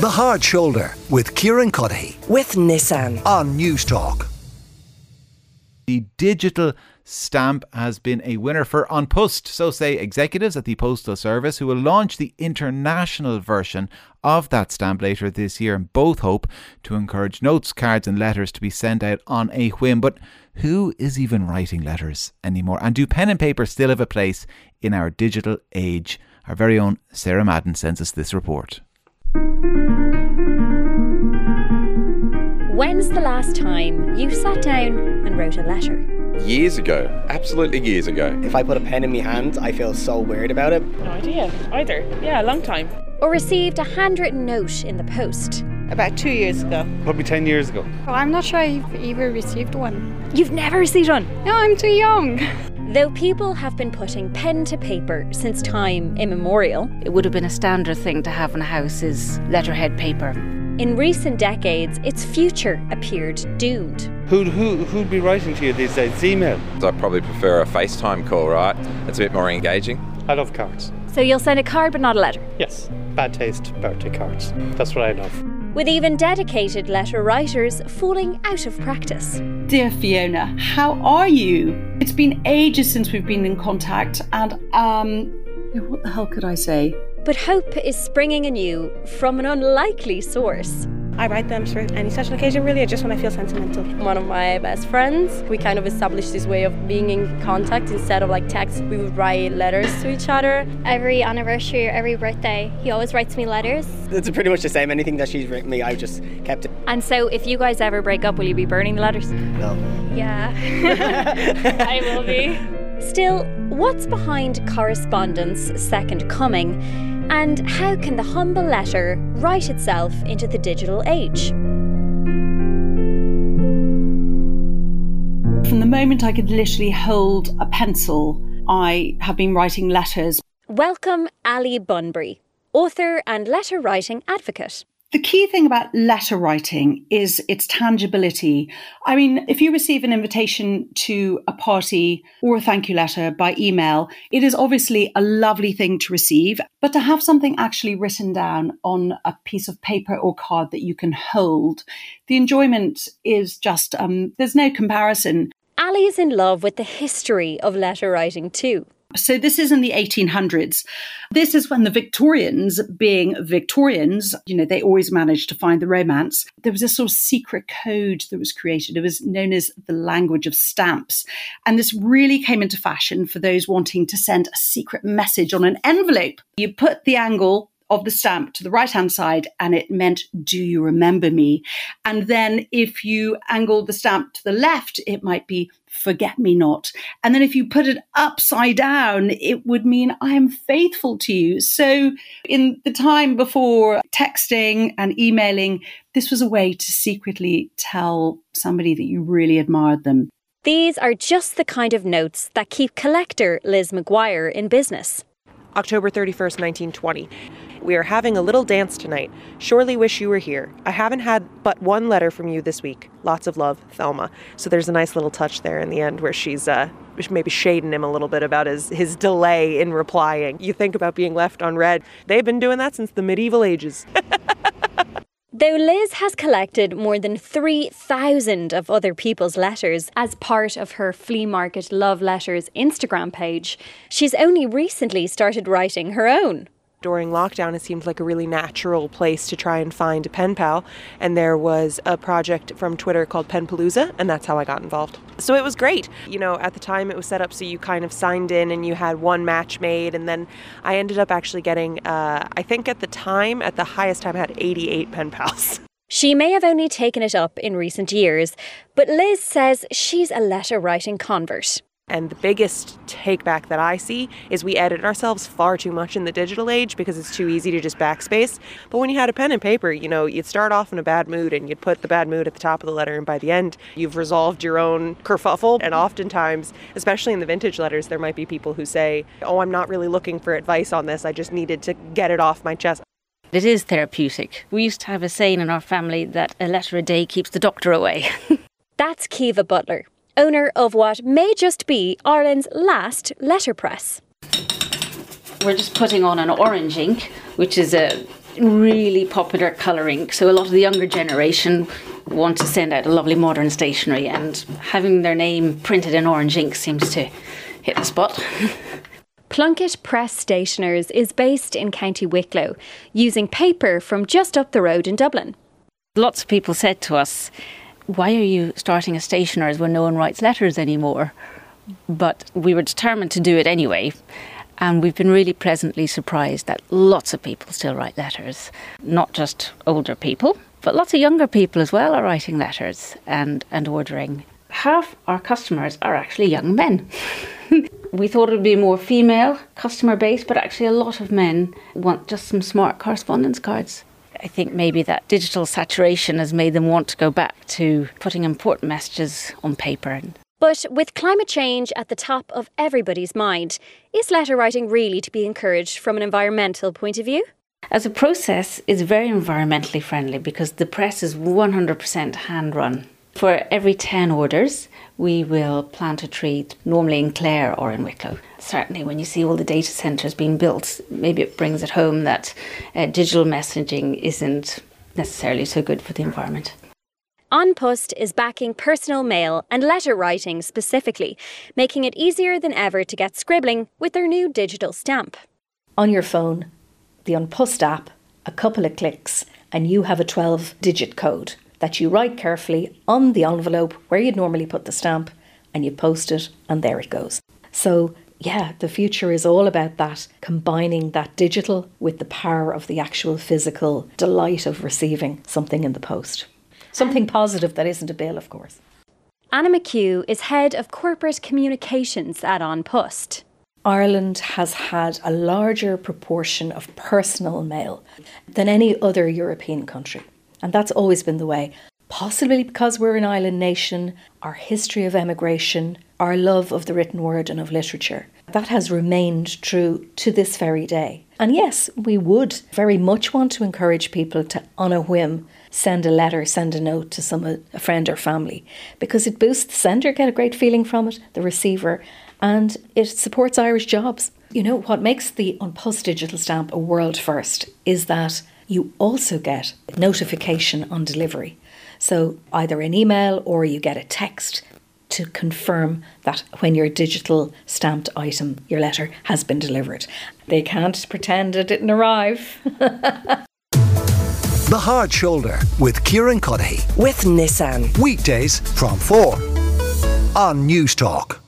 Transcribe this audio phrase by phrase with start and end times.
[0.00, 4.26] The Hard Shoulder with Kieran Cuddihy with Nissan on Newstalk.
[5.86, 6.72] The digital
[7.04, 11.58] stamp has been a winner for An Post, so say executives at the Postal Service,
[11.58, 13.90] who will launch the international version
[14.24, 16.46] of that stamp later this year and both hope
[16.84, 20.00] to encourage notes, cards, and letters to be sent out on a whim.
[20.00, 20.16] But
[20.54, 22.78] who is even writing letters anymore?
[22.80, 24.46] And do pen and paper still have a place
[24.80, 26.18] in our digital age?
[26.48, 28.80] Our very own Sarah Madden sends us this report.
[32.80, 36.00] When's the last time you sat down and wrote a letter?
[36.46, 38.40] Years ago, absolutely years ago.
[38.42, 40.82] If I put a pen in my hand, I feel so weird about it.
[41.00, 42.00] No idea either.
[42.22, 42.88] Yeah, a long time.
[43.20, 45.62] Or received a handwritten note in the post?
[45.90, 46.88] About two years ago.
[47.02, 47.84] Probably 10 years ago.
[48.08, 50.30] Oh, I'm not sure I've ever received one.
[50.34, 51.28] You've never received one?
[51.44, 52.40] No, I'm too young.
[52.94, 57.44] Though people have been putting pen to paper since time immemorial, it would have been
[57.44, 60.32] a standard thing to have in a house is letterhead paper.
[60.80, 64.00] In recent decades, its future appeared doomed.
[64.30, 66.24] Who'd, who, who'd be writing to you these days?
[66.24, 66.58] Email?
[66.76, 68.74] I probably prefer a FaceTime call, right?
[69.06, 69.98] It's a bit more engaging.
[70.26, 70.90] I love cards.
[71.08, 72.42] So you'll send a card but not a letter?
[72.58, 72.88] Yes.
[73.14, 74.54] Bad taste birthday cards.
[74.78, 75.74] That's what I love.
[75.74, 79.42] With even dedicated letter writers falling out of practice.
[79.66, 81.78] Dear Fiona, how are you?
[82.00, 85.26] It's been ages since we've been in contact, and um,
[85.74, 86.94] what the hell could I say?
[87.24, 90.86] But hope is springing anew from an unlikely source.
[91.18, 93.84] I write them for any special occasion, really, or just when I feel sentimental.
[94.02, 97.90] One of my best friends, we kind of established this way of being in contact
[97.90, 98.82] instead of like text.
[98.84, 100.66] We would write letters to each other.
[100.86, 103.86] Every anniversary or every birthday, he always writes me letters.
[104.10, 104.90] It's pretty much the same.
[104.90, 106.70] Anything that she's written me, I've just kept it.
[106.86, 109.30] And so, if you guys ever break up, will you be burning the letters?
[109.30, 109.74] No.
[110.14, 110.54] Yeah,
[111.86, 112.58] I will be.
[113.06, 116.80] Still, what's behind correspondence second coming?
[117.30, 121.50] And how can the humble letter write itself into the digital age?
[125.68, 130.40] From the moment I could literally hold a pencil, I have been writing letters.
[130.66, 132.40] Welcome, Ali Bunbury,
[132.72, 134.84] author and letter writing advocate.
[135.12, 138.72] The key thing about letter writing is its tangibility.
[139.06, 143.32] I mean, if you receive an invitation to a party or a thank you letter
[143.32, 147.96] by email, it is obviously a lovely thing to receive, but to have something actually
[147.96, 151.82] written down on a piece of paper or card that you can hold,
[152.28, 155.50] the enjoyment is just, um, there's no comparison.
[155.76, 158.86] Ali is in love with the history of letter writing too.
[159.16, 160.84] So this is in the 1800s.
[161.32, 165.86] This is when the Victorians, being Victorians, you know, they always managed to find the
[165.86, 166.46] romance.
[166.62, 168.96] There was a sort of secret code that was created.
[168.96, 171.24] It was known as the language of stamps.
[171.66, 175.64] And this really came into fashion for those wanting to send a secret message on
[175.64, 176.40] an envelope.
[176.56, 180.22] You put the angle of the stamp to the right hand side and it meant,
[180.42, 181.62] Do you remember me?
[182.04, 186.54] And then if you angled the stamp to the left, it might be, Forget me
[186.54, 186.92] not.
[187.24, 191.32] And then if you put it upside down, it would mean, I am faithful to
[191.32, 191.60] you.
[191.60, 192.12] So
[192.48, 195.80] in the time before texting and emailing,
[196.14, 200.30] this was a way to secretly tell somebody that you really admired them.
[200.62, 205.24] These are just the kind of notes that keep collector Liz McGuire in business.
[205.76, 207.28] October 31st, 1920.
[207.82, 209.30] We are having a little dance tonight.
[209.58, 210.72] Surely wish you were here.
[210.84, 213.10] I haven't had but one letter from you this week.
[213.22, 214.30] Lots of love, Thelma.
[214.56, 216.90] So there's a nice little touch there in the end where she's uh,
[217.30, 220.60] maybe shading him a little bit about his, his delay in replying.
[220.60, 222.02] You think about being left on read.
[222.26, 224.06] They've been doing that since the medieval ages.
[225.60, 231.12] Though Liz has collected more than 3,000 of other people's letters as part of her
[231.12, 233.78] flea market love letters Instagram page,
[234.08, 236.66] she's only recently started writing her own
[237.02, 240.54] during lockdown, it seemed like a really natural place to try and find a pen
[240.54, 240.84] pal.
[241.18, 245.18] And there was a project from Twitter called Penpalooza, and that's how I got involved.
[245.38, 246.10] So it was great.
[246.28, 248.70] You know, at the time it was set up so you kind of signed in
[248.70, 250.14] and you had one match made.
[250.14, 250.46] And then
[250.84, 254.36] I ended up actually getting, uh, I think at the time, at the highest time,
[254.36, 255.80] I had 88 pen pals.
[256.12, 258.56] She may have only taken it up in recent years,
[258.96, 261.82] but Liz says she's a letter writing convert.
[262.10, 266.16] And the biggest take back that I see is we edit ourselves far too much
[266.16, 268.58] in the digital age because it's too easy to just backspace.
[268.90, 271.04] But when you had a pen and paper, you know, you'd start off in a
[271.04, 273.24] bad mood and you'd put the bad mood at the top of the letter, and
[273.24, 275.78] by the end, you've resolved your own kerfuffle.
[275.82, 279.70] And oftentimes, especially in the vintage letters, there might be people who say, Oh, I'm
[279.70, 282.74] not really looking for advice on this, I just needed to get it off my
[282.74, 283.02] chest.
[283.52, 284.66] It is therapeutic.
[284.72, 287.50] We used to have a saying in our family that a letter a day keeps
[287.50, 288.28] the doctor away.
[288.96, 290.06] That's Kiva Butler
[290.40, 294.22] owner of what may just be Ireland's last letterpress.
[295.64, 298.26] We're just putting on an orange ink, which is a
[298.58, 300.30] really popular colouring.
[300.30, 301.86] So a lot of the younger generation
[302.26, 306.56] want to send out a lovely modern stationery, and having their name printed in orange
[306.56, 307.24] ink seems to
[307.82, 308.42] hit the spot.
[309.50, 312.76] Plunkett Press Stationers is based in County Wicklow,
[313.12, 315.56] using paper from just up the road in Dublin.
[316.16, 317.50] Lots of people said to us,
[318.16, 321.32] Why are you starting a stationer's when no one writes letters anymore?
[322.08, 324.12] But we were determined to do it anyway.
[324.78, 329.70] And we've been really pleasantly surprised that lots of people still write letters, not just
[329.86, 334.42] older people, but lots of younger people as well are writing letters and, and ordering.
[334.70, 337.08] Half our customers are actually young men.
[338.12, 341.72] we thought it would be more female customer base, but actually, a lot of men
[341.94, 344.02] want just some smart correspondence cards.
[344.42, 348.44] I think maybe that digital saturation has made them want to go back to putting
[348.44, 350.20] important messages on paper.
[350.58, 353.78] But with climate change at the top of everybody's mind,
[354.12, 357.44] is letter writing really to be encouraged from an environmental point of view?
[357.90, 363.06] As a process, it's very environmentally friendly because the press is 100% hand run.
[363.34, 364.88] For every 10 orders,
[365.20, 368.38] we will plant a tree, normally in Clare or in Wicklow.
[368.58, 372.24] Certainly, when you see all the data centres being built, maybe it brings it home
[372.24, 372.54] that
[372.94, 374.78] uh, digital messaging isn't
[375.16, 376.74] necessarily so good for the environment.
[377.52, 381.36] An Post is backing personal mail and letter writing specifically,
[381.76, 385.36] making it easier than ever to get scribbling with their new digital stamp.
[385.98, 386.70] On your phone,
[387.26, 388.08] the An Post app,
[388.46, 393.00] a couple of clicks, and you have a 12 digit code that you write carefully
[393.08, 395.30] on the envelope where you'd normally put the stamp
[395.74, 397.40] and you post it, and there it goes.
[397.72, 402.86] So, yeah, the future is all about that, combining that digital with the power of
[402.86, 406.46] the actual physical delight of receiving something in the post.
[406.92, 408.80] Something positive that isn't a bill, of course.
[409.52, 413.44] Anna McHugh is head of corporate communications at An Post.
[413.84, 418.02] Ireland has had a larger proportion of personal mail
[418.46, 420.22] than any other European country.
[420.62, 421.72] And that's always been the way.
[422.08, 427.22] Possibly because we're an island nation, our history of emigration, our love of the written
[427.22, 428.26] word and of literature.
[428.52, 431.24] That has remained true to this very day.
[431.38, 436.04] And yes, we would very much want to encourage people to, on a whim, send
[436.04, 438.64] a letter, send a note to some a friend or family,
[438.98, 442.02] because it boosts the sender, get a great feeling from it, the receiver,
[442.42, 444.32] and it supports Irish jobs.
[444.50, 448.92] You know, what makes the An Post digital stamp a world first is that you
[448.98, 451.58] also get notification on delivery.
[451.98, 454.62] So either an email or you get a text
[455.10, 460.06] to confirm that when your digital stamped item, your letter, has been delivered.
[460.46, 462.60] They can't pretend it didn't arrive.
[462.64, 463.46] the
[464.72, 466.96] Hard Shoulder with Kieran Cuddihy.
[466.96, 467.98] With Nissan.
[467.98, 469.34] Weekdays from 4
[470.36, 471.40] on Newstalk.